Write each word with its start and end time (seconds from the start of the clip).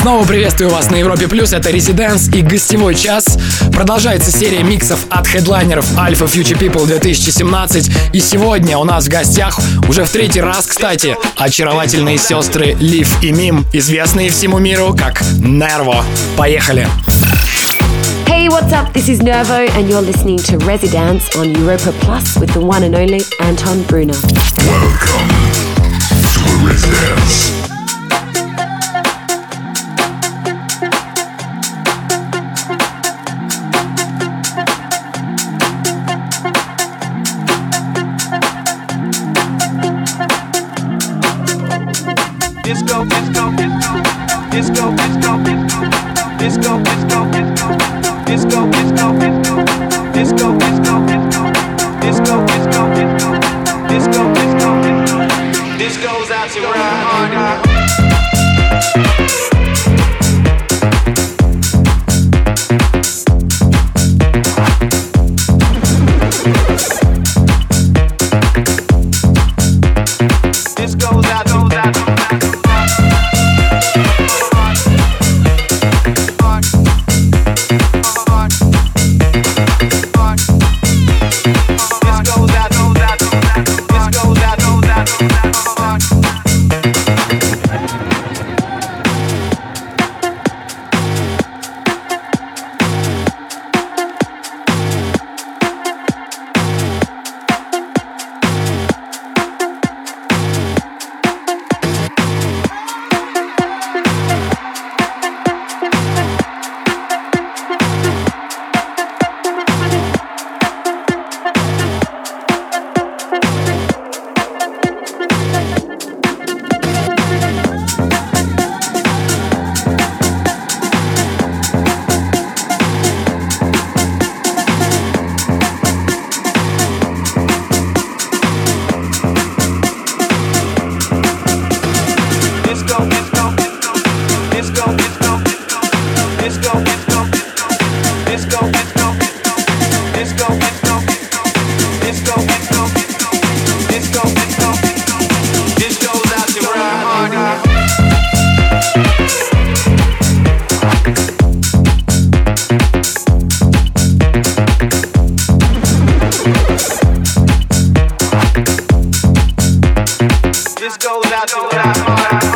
Снова 0.00 0.24
приветствую 0.24 0.70
вас 0.70 0.90
на 0.90 0.96
Европе 0.96 1.28
Плюс, 1.28 1.52
это 1.52 1.68
Резиденс 1.70 2.28
и 2.28 2.40
гостевой 2.40 2.94
час. 2.94 3.36
Продолжается 3.70 4.32
серия 4.32 4.62
миксов 4.62 5.00
от 5.10 5.26
хедлайнеров 5.26 5.84
Alpha 5.92 6.24
Future 6.24 6.58
People 6.58 6.86
2017. 6.86 7.90
И 8.14 8.20
сегодня 8.20 8.78
у 8.78 8.84
нас 8.84 9.04
в 9.04 9.08
гостях, 9.10 9.60
уже 9.90 10.06
в 10.06 10.08
третий 10.08 10.40
раз, 10.40 10.64
кстати, 10.64 11.18
очаровательные 11.36 12.16
сестры 12.16 12.78
Лив 12.80 13.22
и 13.22 13.30
Мим, 13.30 13.66
известные 13.74 14.30
всему 14.30 14.58
миру 14.58 14.96
как 14.98 15.20
Нерво. 15.38 16.02
Поехали! 16.34 16.88
Hey, 18.26 18.48
what's 18.48 18.72
up? 18.72 18.94
This 18.94 19.10
is 19.10 19.20
Nervo, 19.20 19.66
and 19.76 19.86
you're 19.86 20.00
listening 20.00 20.38
to 20.38 20.56
Residence 20.64 21.36
on 21.36 21.54
Europa 21.54 21.92
Plus 22.00 22.38
with 22.38 22.50
the 22.54 22.60
one 22.60 22.84
and 22.84 22.94
only 22.94 23.20
Anton 23.38 23.82
Brunner. 23.82 24.16
Welcome 24.66 25.28
to 26.32 26.66
Residence. 26.66 27.59
This 160.80 160.96
goes 160.96 161.26
out 161.26 161.46
to 161.48 161.58
our. 161.58 162.49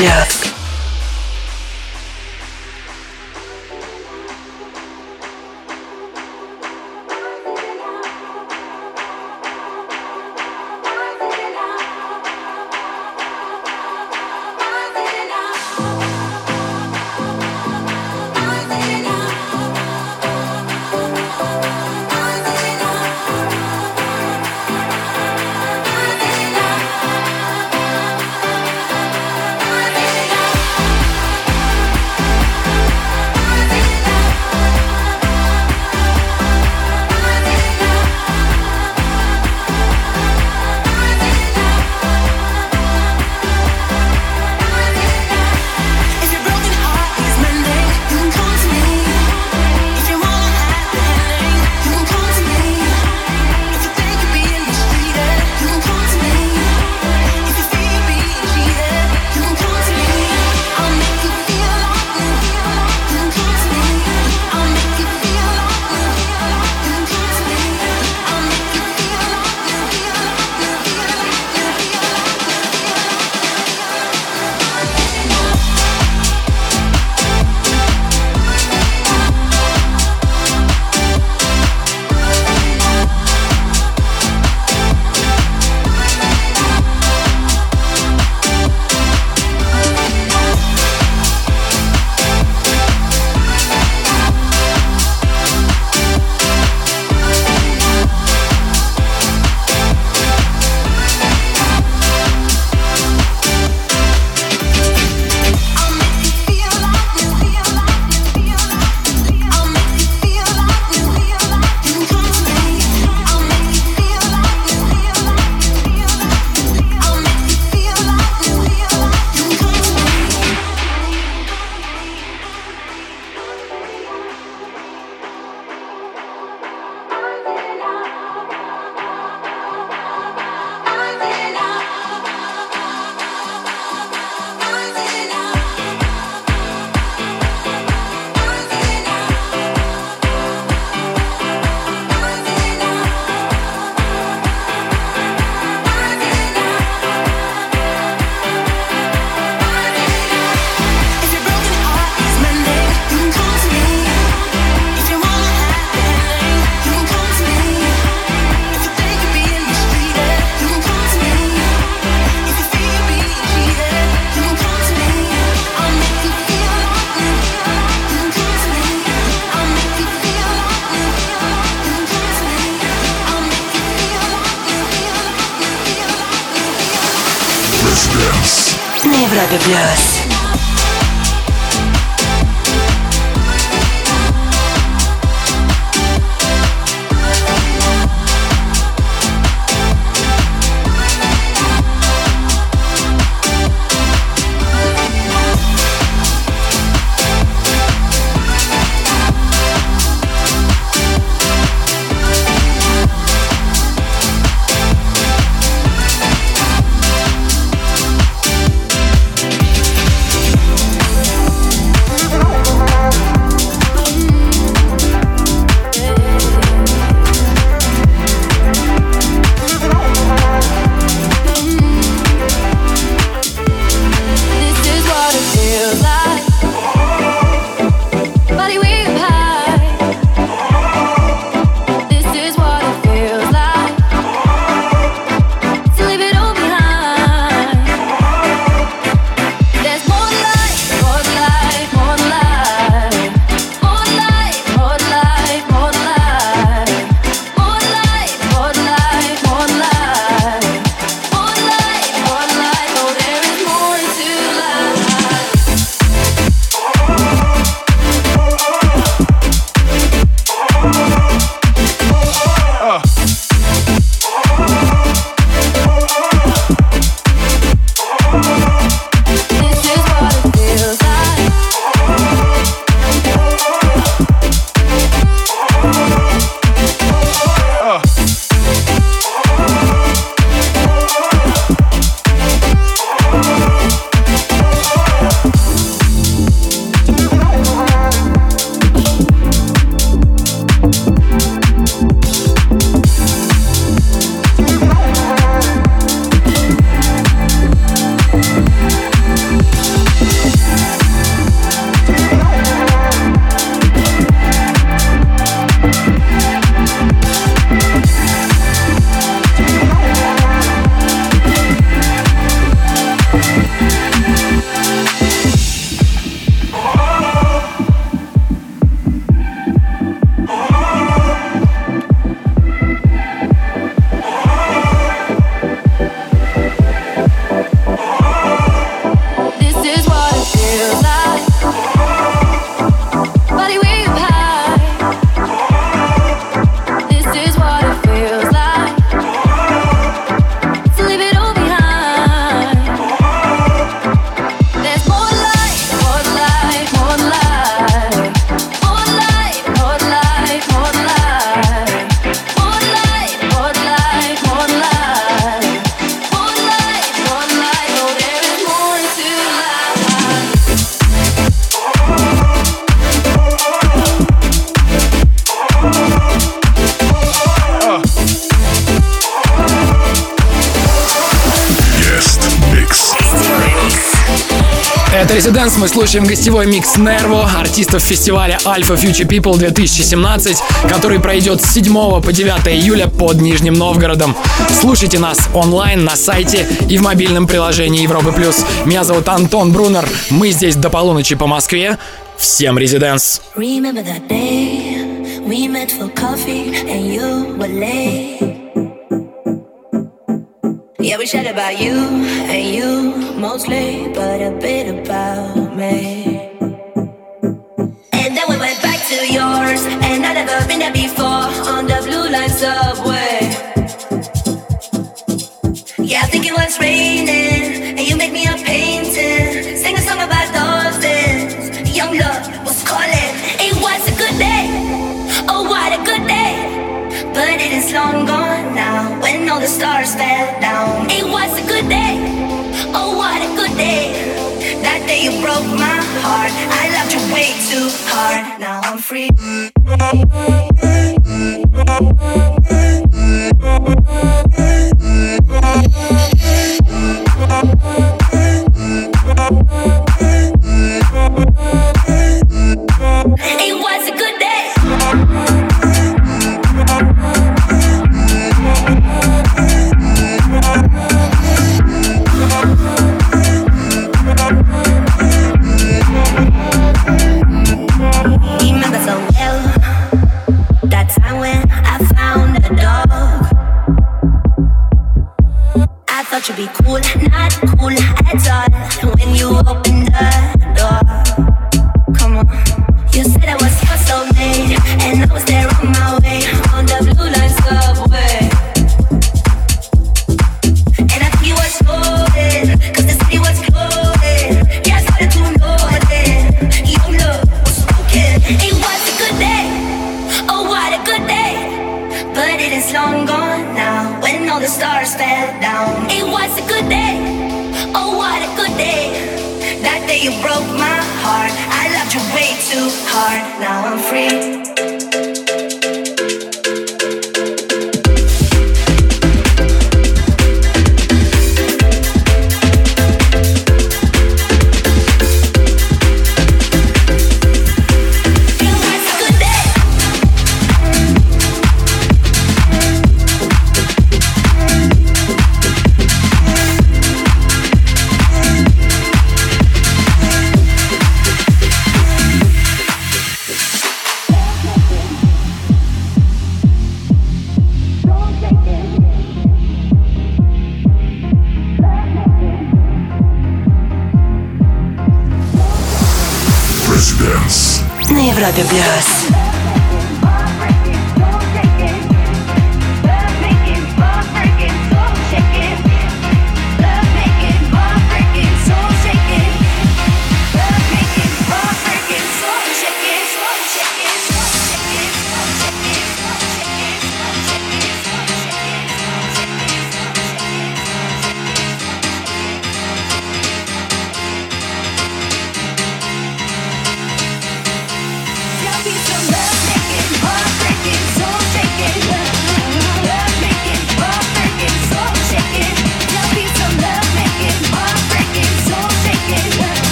Yeah. 0.00 0.29
На 179.68 180.19
Residence 375.40 375.78
мы 375.78 375.88
слушаем 375.88 376.26
гостевой 376.26 376.66
микс 376.66 376.98
Нерво, 376.98 377.48
артистов 377.58 378.02
фестиваля 378.02 378.58
Alpha 378.62 378.94
Future 378.94 379.26
People 379.26 379.56
2017, 379.56 380.58
который 380.86 381.18
пройдет 381.18 381.62
с 381.62 381.72
7 381.72 382.20
по 382.20 382.30
9 382.30 382.68
июля 382.68 383.06
под 383.06 383.40
Нижним 383.40 383.72
Новгородом. 383.72 384.36
Слушайте 384.78 385.18
нас 385.18 385.38
онлайн 385.54 386.04
на 386.04 386.14
сайте 386.14 386.68
и 386.90 386.98
в 386.98 387.00
мобильном 387.00 387.46
приложении 387.46 388.02
Европы+. 388.02 388.32
плюс. 388.32 388.66
Меня 388.84 389.02
зовут 389.02 389.30
Антон 389.30 389.72
Брунер, 389.72 390.06
мы 390.28 390.50
здесь 390.50 390.76
до 390.76 390.90
полуночи 390.90 391.36
по 391.36 391.46
Москве. 391.46 391.96
Всем 392.36 392.76
резиденс! 392.76 393.40
Remember 393.56 394.04
that 394.04 394.28
day 394.28 395.40
we 395.46 395.68
met 395.68 395.90
for 395.90 396.10
coffee 396.14 396.74
and 396.86 397.06
you 397.06 397.56
were 397.56 397.66
late. 397.66 398.49
Yeah, 401.02 401.16
we 401.16 401.26
chat 401.26 401.46
about 401.46 401.80
you 401.80 401.94
and 401.94 402.74
you 402.76 403.32
mostly, 403.40 404.12
but 404.12 404.42
a 404.42 404.50
bit 404.60 404.86
about 405.00 405.74
me. 405.74 406.52
And 408.12 408.36
then 408.36 408.44
we 408.50 408.58
went 408.58 408.82
back 408.82 409.00
to 409.08 409.16
yours, 409.32 409.80
and 409.86 410.26
I'd 410.26 410.34
never 410.44 410.68
been 410.68 410.80
there 410.80 410.92
before 410.92 411.48
on 411.72 411.86
the 411.86 412.00
blue 412.04 412.28
line 412.28 412.50
subway. 412.50 413.40
Yeah, 416.04 416.20
I 416.20 416.26
think 416.26 416.44
it 416.44 416.52
was 416.52 416.78
raining, 416.78 417.96
and 417.96 418.06
you 418.06 418.18
made 418.18 418.34
me 418.34 418.44
a 418.44 418.52
painting. 418.62 419.76
Sing 419.78 419.96
a 419.96 420.02
song 420.02 420.20
about 420.20 420.52
dolphins. 420.52 421.96
Young 421.96 422.18
love 422.18 422.44
was 422.66 422.84
calling. 422.84 423.32
It 423.56 423.74
was 423.80 424.02
a 424.06 424.14
good 424.20 424.36
day. 424.38 424.68
Oh, 425.48 425.64
what 425.64 425.98
a 425.98 426.04
good 426.04 426.28
day. 426.28 426.52
But 427.32 427.56
it 427.58 427.72
is 427.72 427.90
long 427.94 428.26
gone 428.26 428.39
hard. 438.06 438.60
Now 438.60 438.80
I'm 438.82 438.98
free. 438.98 439.30
На 558.60 558.64
Европе 558.64 559.09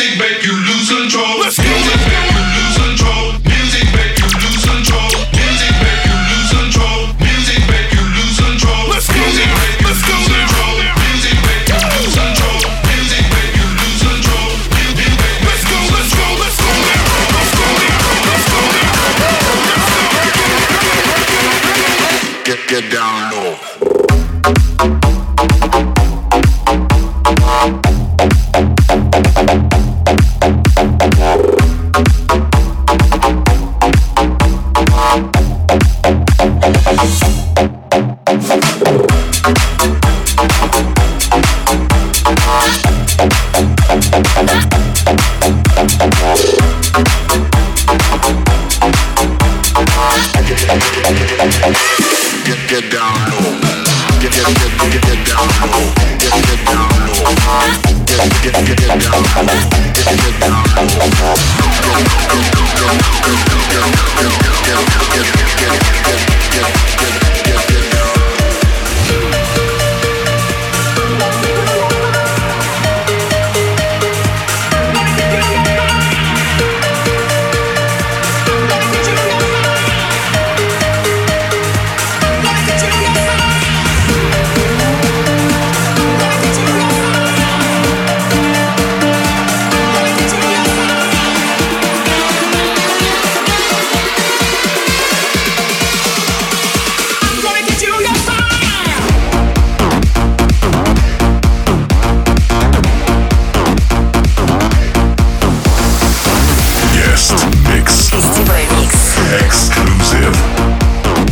take 0.00 0.18
back, 0.18 0.42
you 0.42 0.52
lose 0.56 0.88
control. 0.88 1.40
Let's 1.40 1.58
go. 1.58 2.29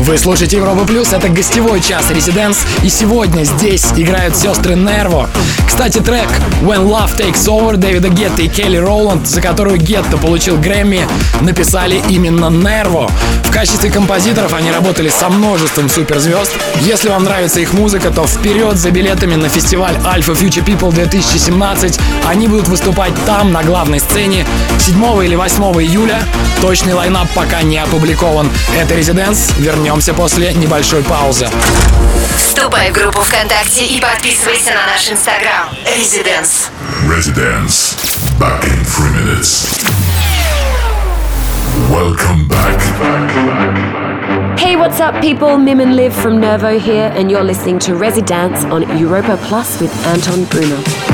Вы 0.08 0.16
слушаете 0.16 0.56
Европа 0.56 0.86
Плюс, 0.86 1.12
это 1.12 1.28
гостевой 1.28 1.82
час 1.82 2.10
Резиденс, 2.10 2.64
и 2.82 2.88
сегодня 2.88 3.44
здесь 3.44 3.84
играют 3.94 4.34
сестры 4.34 4.74
Нерво. 4.74 5.28
Кстати, 5.78 6.00
трек 6.00 6.28
When 6.60 6.88
Love 6.88 7.16
Takes 7.16 7.46
Over 7.46 7.76
Дэвида 7.76 8.08
Гетта 8.08 8.42
и 8.42 8.48
Келли 8.48 8.78
Роланд, 8.78 9.28
за 9.28 9.40
которую 9.40 9.78
Гетта 9.78 10.18
получил 10.18 10.58
Грэмми, 10.58 11.06
написали 11.40 12.02
именно 12.08 12.50
Нерво. 12.50 13.08
В 13.44 13.52
качестве 13.52 13.88
композиторов 13.88 14.54
они 14.54 14.72
работали 14.72 15.08
со 15.08 15.28
множеством 15.28 15.88
суперзвезд. 15.88 16.50
Если 16.80 17.08
вам 17.08 17.22
нравится 17.22 17.60
их 17.60 17.74
музыка, 17.74 18.10
то 18.10 18.26
вперед 18.26 18.76
за 18.76 18.90
билетами 18.90 19.36
на 19.36 19.48
фестиваль 19.48 19.94
Alpha 19.98 20.36
Future 20.36 20.64
People 20.64 20.92
2017. 20.92 22.00
Они 22.26 22.48
будут 22.48 22.66
выступать 22.66 23.12
там, 23.24 23.52
на 23.52 23.62
главной 23.62 24.00
сцене, 24.00 24.44
7 24.80 25.24
или 25.24 25.36
8 25.36 25.62
июля. 25.80 26.18
Точный 26.60 26.94
лайнап 26.94 27.28
пока 27.36 27.62
не 27.62 27.78
опубликован. 27.78 28.50
Это 28.76 28.96
Резиденс. 28.96 29.52
Вернемся 29.58 30.12
после 30.12 30.52
небольшой 30.54 31.04
паузы. 31.04 31.48
Вступай 32.57 32.91
в 32.91 32.93
группу 32.93 33.21
ВКонтакте 33.21 33.85
и 33.85 33.99
подписывайся 34.01 34.71
на 34.71 34.85
наш 34.87 35.09
инстаграм. 35.09 35.69
Резиденс. 35.97 36.69
Residence. 37.07 37.95
Back 38.39 38.63
in 38.65 38.83
three 38.85 39.11
minutes. 39.11 39.67
Welcome 41.89 42.47
back. 42.47 42.79
Hey, 44.57 44.75
what's 44.75 44.99
up, 44.99 45.19
people? 45.21 45.57
Mim 45.57 45.79
and 45.79 45.95
Liv 45.95 46.13
from 46.13 46.39
Nervo 46.39 46.79
here, 46.79 47.11
and 47.15 47.29
you're 47.29 47.43
listening 47.43 47.79
to 47.79 47.95
Residance 47.95 48.63
on 48.65 48.97
Europa 48.97 49.37
Plus 49.43 49.79
with 49.81 49.91
Anton 50.05 50.45
Bruno. 50.45 51.06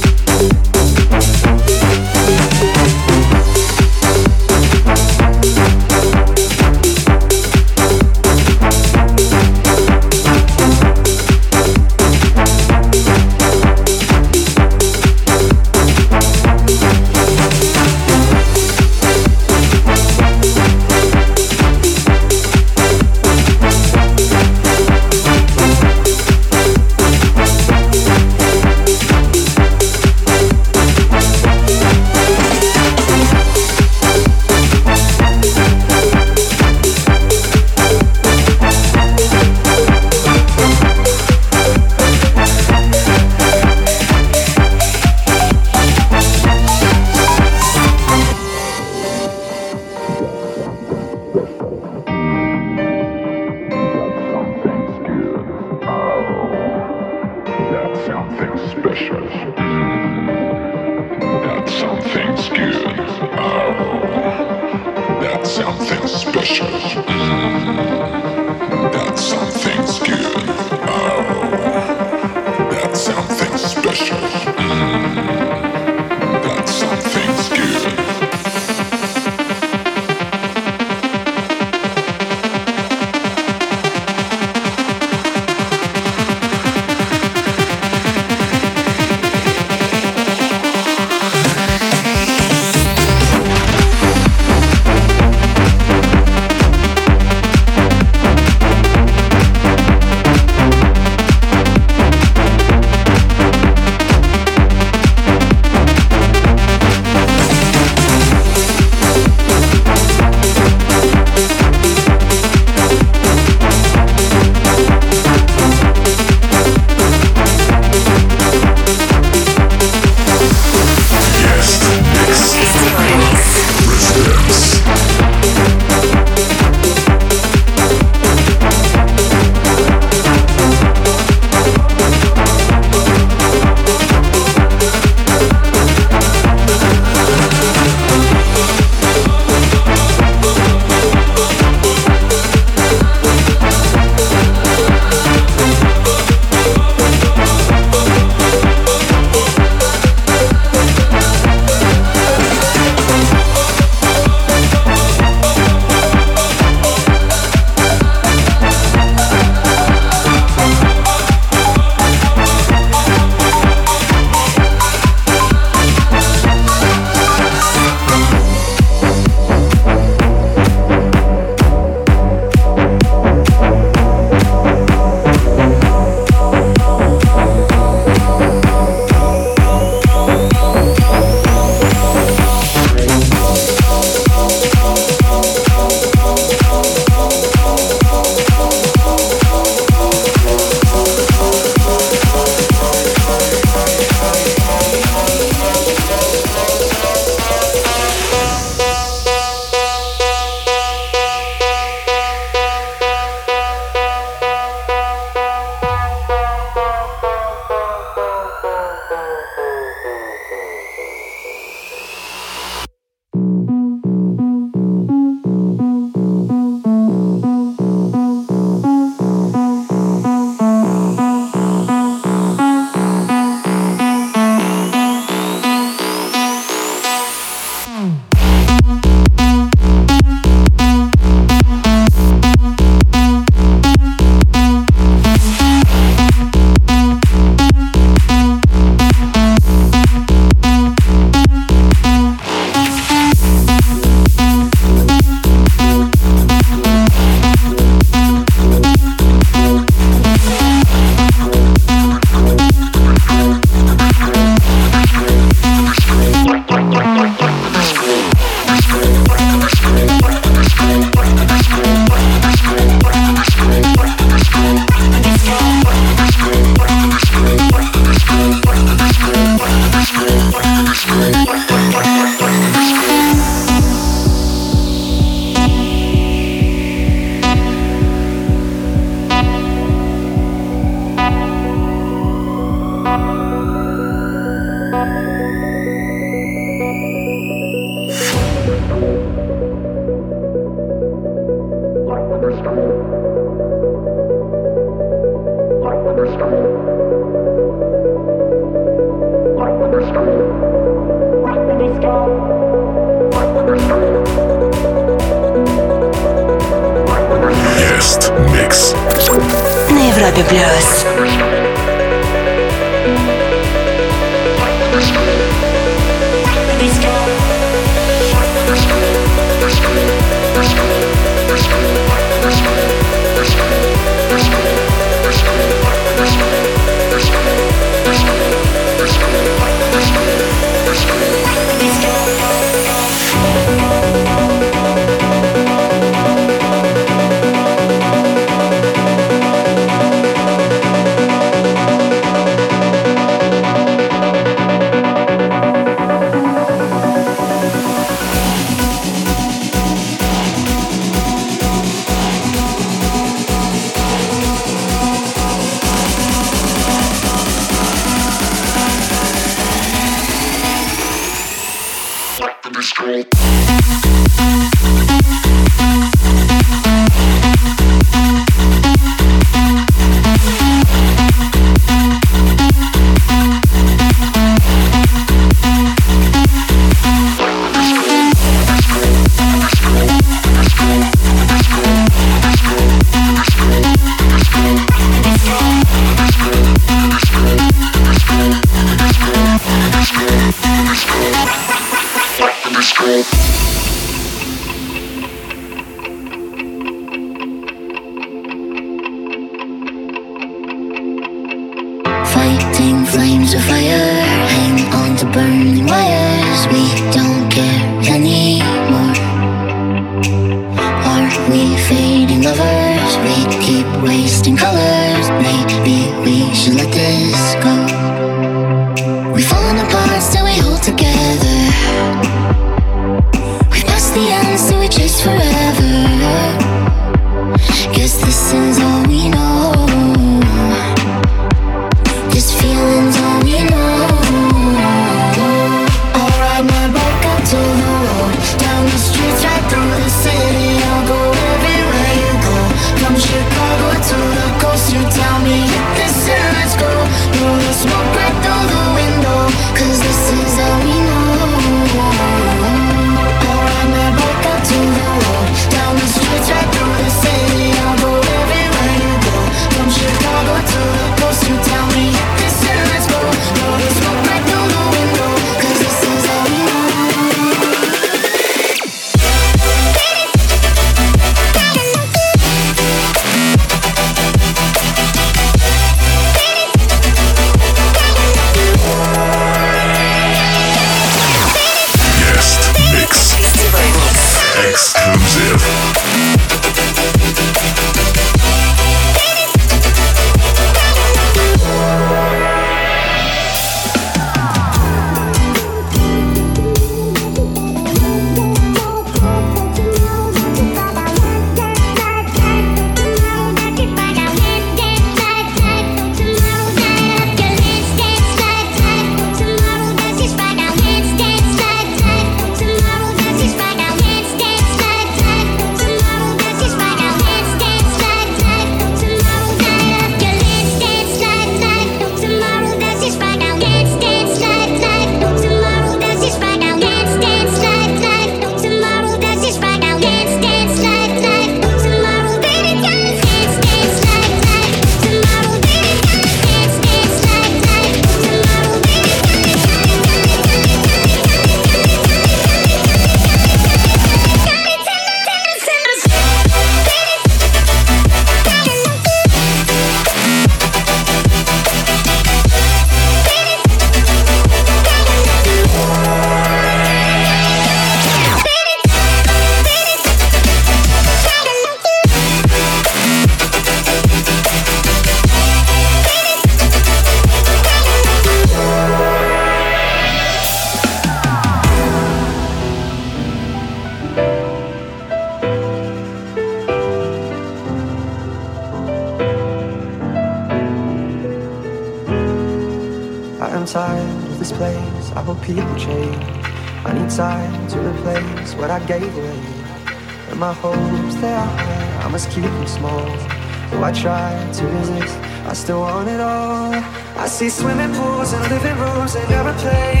See 597.41 597.49
swimming 597.49 597.91
pools 597.95 598.33
and 598.33 598.51
living 598.51 598.77
rooms 598.77 599.15
and 599.15 599.31
aeroplanes. 599.31 600.00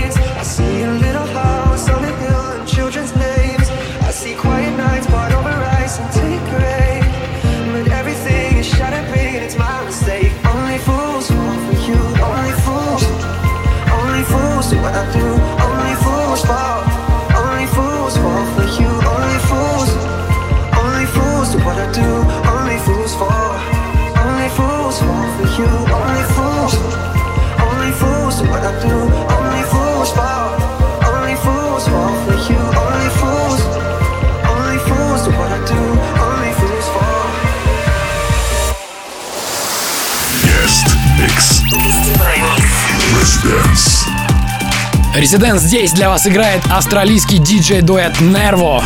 Резиденс 45.13 45.61
здесь 45.63 45.91
для 45.91 46.07
вас 46.07 46.25
играет 46.25 46.61
австралийский 46.69 47.37
диджей-дуэт 47.37 48.21
Nervo. 48.21 48.81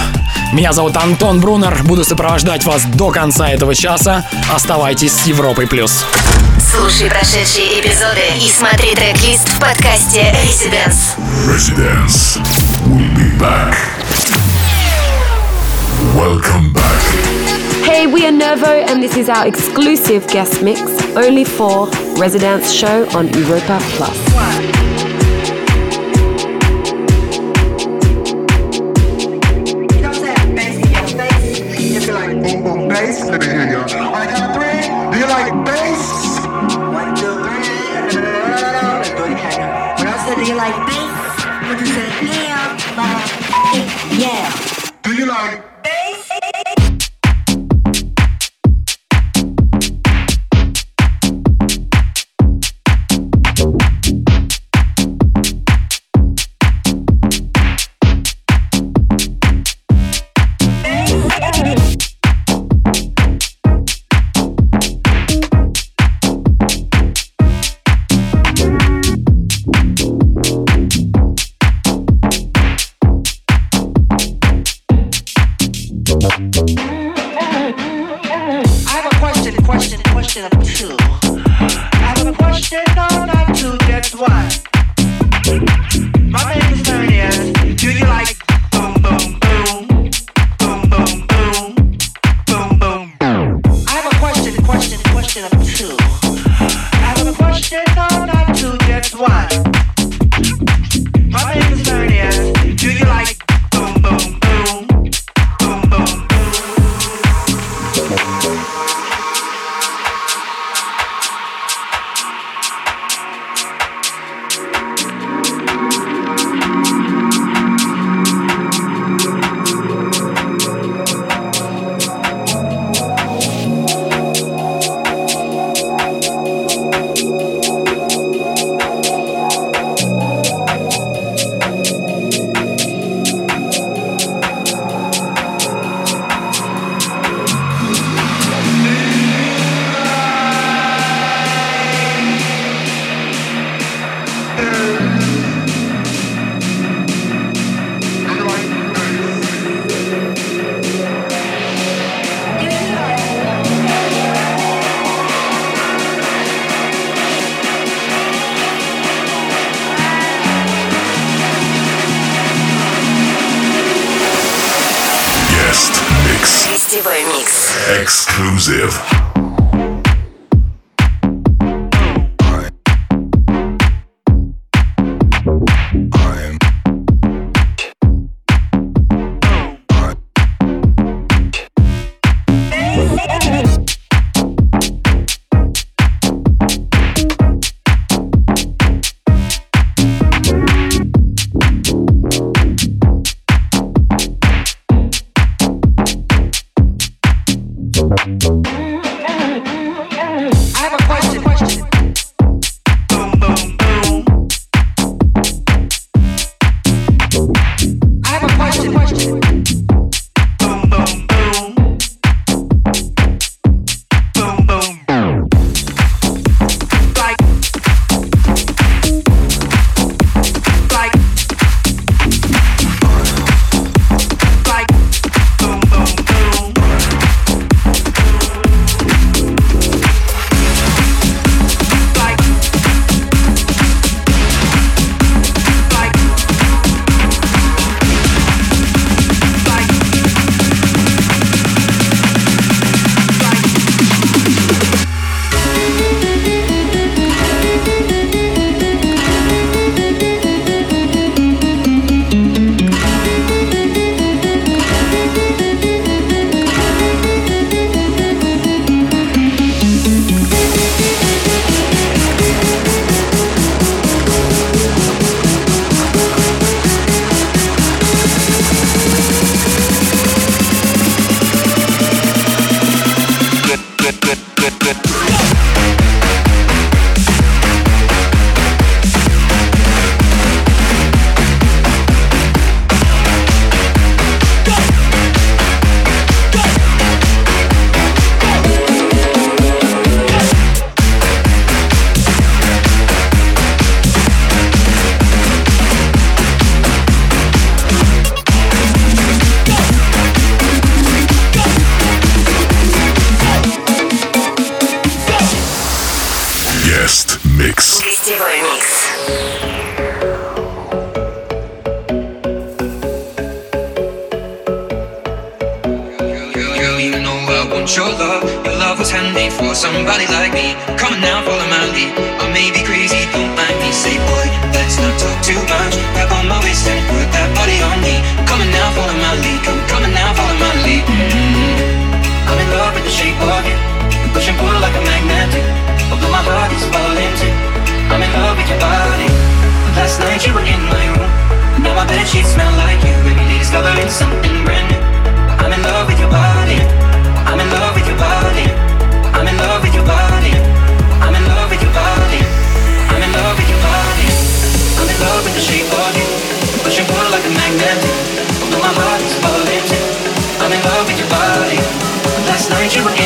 Меня 0.54 0.74
зовут 0.74 0.98
Антон 0.98 1.40
Брунер, 1.40 1.84
буду 1.84 2.04
сопровождать 2.04 2.64
вас 2.64 2.84
до 2.86 3.12
конца 3.12 3.50
этого 3.50 3.76
часа. 3.76 4.26
Оставайтесь 4.52 5.12
с 5.12 5.28
Европой+. 5.28 5.68
плюс. 5.68 6.04
Слушай 6.60 7.10
прошедшие 7.10 7.80
эпизоды 7.80 8.22
и 8.44 8.50
смотри 8.50 8.96
трек-лист 8.96 9.48
в 9.50 9.60
подкасте 9.60 10.34
Residence. 10.44 11.16
Residence. 11.48 12.40
We'll 12.88 13.14
be 13.16 13.38
back. 13.38 13.76
Welcome 16.16 16.74
back. 16.74 17.02
Hey, 17.86 18.08
we 18.08 18.26
are 18.26 18.32
Nervo 18.32 18.84
and 18.90 19.02
this 19.02 19.16
is 19.16 19.30
our 19.30 19.48
exclusive 19.48 20.28
guest 20.28 20.64
mix 20.64 20.82
only 21.16 21.46
for 21.46 21.88
Residence 22.18 22.72
Show 22.72 23.08
on 23.14 23.28
Europa 23.34 23.80
Plus. 23.96 24.18
One. 24.34 24.85
You 362.96 363.25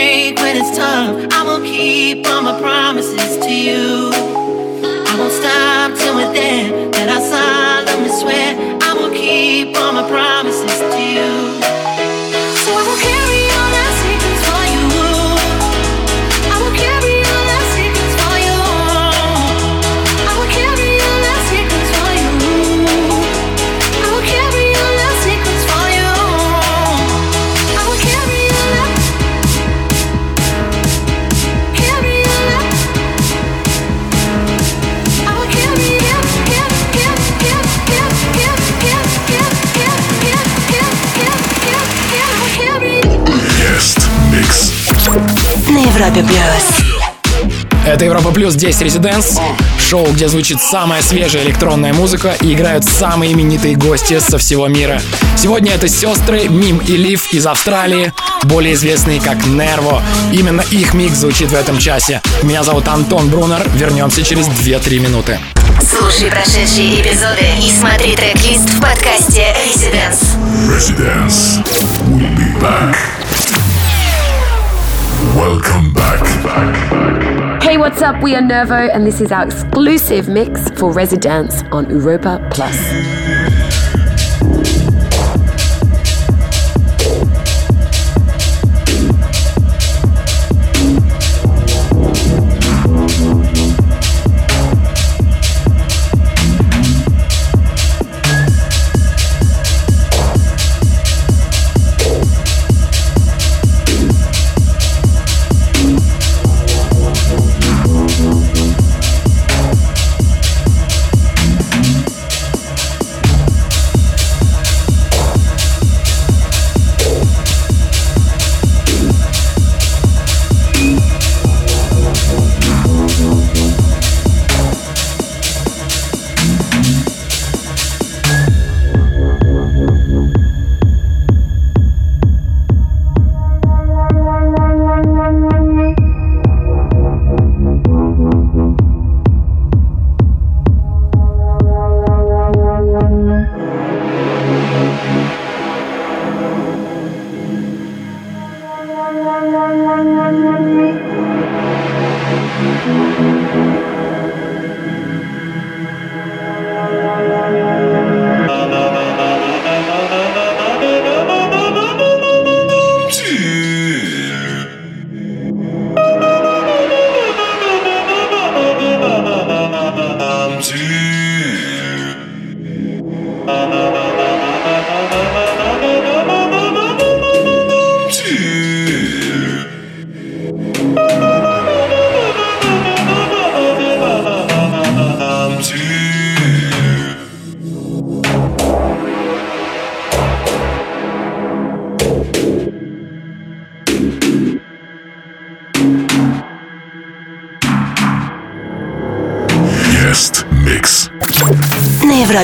break 0.00 0.38
when 0.38 0.56
it's 0.56 0.76
tough. 0.76 1.14
I 1.38 1.40
will 1.48 1.62
keep 1.62 2.26
all 2.26 2.42
my 2.42 2.58
promises 2.58 3.36
to 3.44 3.52
you. 3.66 4.10
I 5.10 5.12
won't 5.18 5.34
stop 5.42 5.88
till 5.98 6.14
we're 6.18 6.32
there. 6.32 6.68
That 6.96 7.08
I 7.16 7.20
solemnly 7.34 8.12
swear 8.20 8.48
I 8.88 8.90
will 8.98 9.12
keep 9.12 9.76
all 9.76 9.92
my 9.92 10.06
promises 10.08 10.89
Европе 46.00 46.22
плюс. 46.22 47.50
Это 47.86 48.06
Европа 48.06 48.30
Плюс, 48.30 48.54
здесь 48.54 48.80
Резиденс. 48.80 49.38
Шоу, 49.78 50.06
где 50.12 50.28
звучит 50.28 50.58
самая 50.58 51.02
свежая 51.02 51.42
электронная 51.44 51.92
музыка 51.92 52.34
и 52.40 52.54
играют 52.54 52.84
самые 52.84 53.32
именитые 53.32 53.76
гости 53.76 54.18
со 54.18 54.38
всего 54.38 54.66
мира. 54.66 54.98
Сегодня 55.36 55.72
это 55.72 55.88
сестры 55.88 56.48
Мим 56.48 56.78
и 56.78 56.96
Лив 56.96 57.30
из 57.34 57.46
Австралии, 57.46 58.14
более 58.44 58.74
известные 58.74 59.20
как 59.20 59.44
Нерво. 59.44 60.02
Именно 60.32 60.62
их 60.70 60.94
микс 60.94 61.16
звучит 61.16 61.50
в 61.50 61.54
этом 61.54 61.76
часе. 61.76 62.22
Меня 62.42 62.62
зовут 62.62 62.88
Антон 62.88 63.28
Брунер. 63.28 63.68
Вернемся 63.74 64.22
через 64.22 64.46
2-3 64.46 65.00
минуты. 65.00 65.38
Слушай 65.82 66.30
прошедшие 66.30 67.02
эпизоды 67.02 67.44
и 67.62 67.70
смотри 67.78 68.16
трек-лист 68.16 68.70
в 68.70 68.80
подкасте 68.80 69.54
Residence. 69.66 70.24
Residence. 70.66 71.62
We'll 72.08 72.34
be 72.36 72.58
back. 72.58 72.96
Welcome 75.40 75.94
back. 75.94 77.62
Hey, 77.62 77.78
what's 77.78 78.02
up? 78.02 78.22
We 78.22 78.34
are 78.34 78.42
Nervo, 78.42 78.74
and 78.74 79.06
this 79.06 79.22
is 79.22 79.32
our 79.32 79.46
exclusive 79.46 80.28
mix 80.28 80.68
for 80.72 80.92
Residence 80.92 81.62
on 81.72 81.88
Europa 81.88 82.46
Plus. 82.52 82.76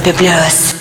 Club 0.03 0.19
Blues. 0.19 0.76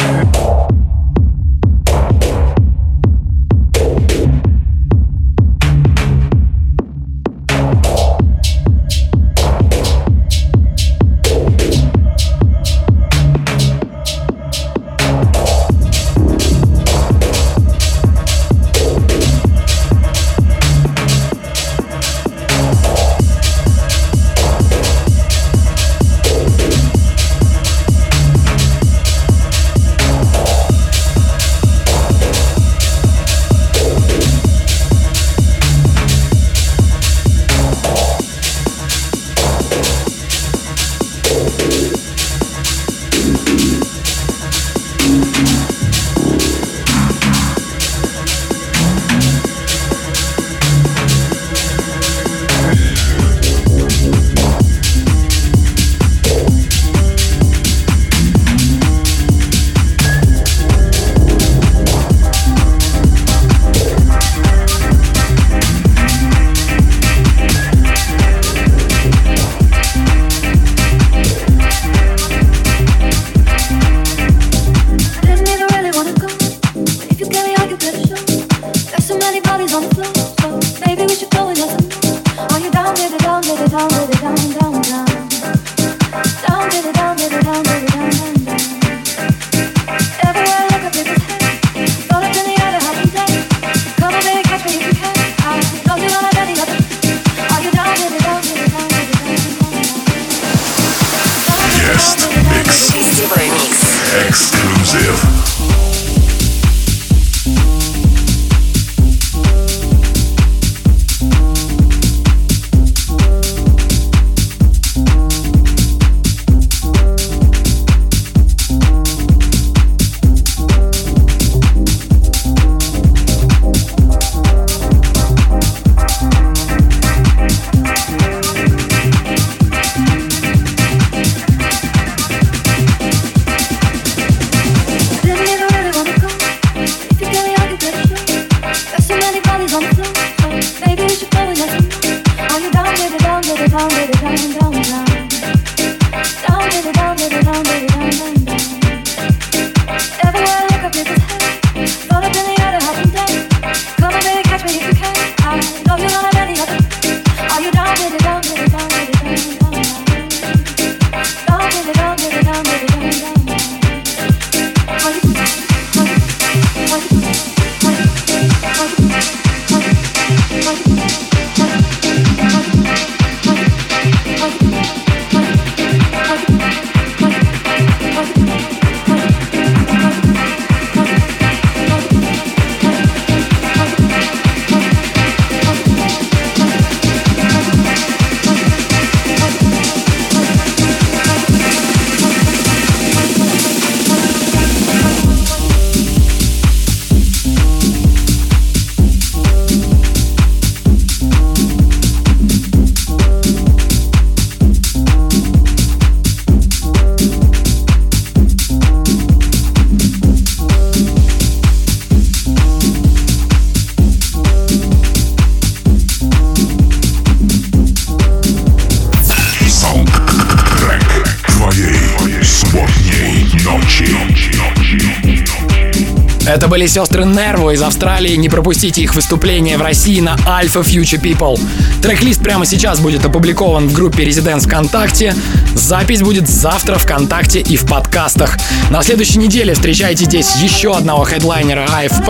Были 226.75 226.87
сестры 226.87 227.23
Нерво 227.23 227.73
из 227.73 227.81
Австралии. 227.81 228.35
Не 228.35 228.49
пропустите 228.49 229.01
их 229.01 229.15
выступление 229.15 229.77
в 229.77 229.81
России 229.81 230.19
на 230.19 230.35
Alpha 230.35 230.83
Future 230.83 231.21
People. 231.21 231.57
Трек-лист 232.01 232.43
прямо 232.43 232.65
сейчас 232.65 232.99
будет 232.99 233.23
опубликован 233.23 233.87
в 233.87 233.93
группе 233.93 234.25
Residents 234.25 234.65
ВКонтакте. 234.65 235.33
Запись 235.73 236.21
будет 236.21 236.49
завтра 236.49 236.97
ВКонтакте 236.97 237.61
и 237.61 237.77
в 237.77 237.85
подкастах. 237.85 238.57
На 238.89 239.03
следующей 239.03 239.39
неделе 239.39 239.73
встречайте 239.73 240.25
здесь 240.25 240.53
еще 240.57 240.93
одного 240.93 241.23
хедлайнера 241.23 241.85
АФП 241.85 242.29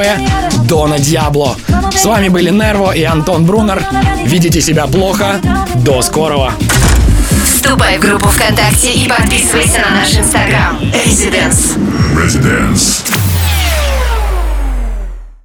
Дона 0.67 0.99
Диабло. 0.99 1.55
С 1.95 2.05
вами 2.05 2.29
были 2.29 2.51
Нерво 2.51 2.91
и 2.91 3.01
Антон 3.01 3.47
Брунер. 3.47 3.83
Видите 4.25 4.61
себя 4.61 4.85
плохо. 4.85 5.41
До 5.73 6.03
скорого. 6.03 6.53
Вступай 7.51 7.97
в 7.97 8.01
группу 8.01 8.27
ВКонтакте 8.27 8.93
и 8.93 9.09
подписывайся 9.09 9.79
на 9.79 10.01
наш 10.01 10.13
инстаграм. 10.15 10.77
Residence. 10.93 11.79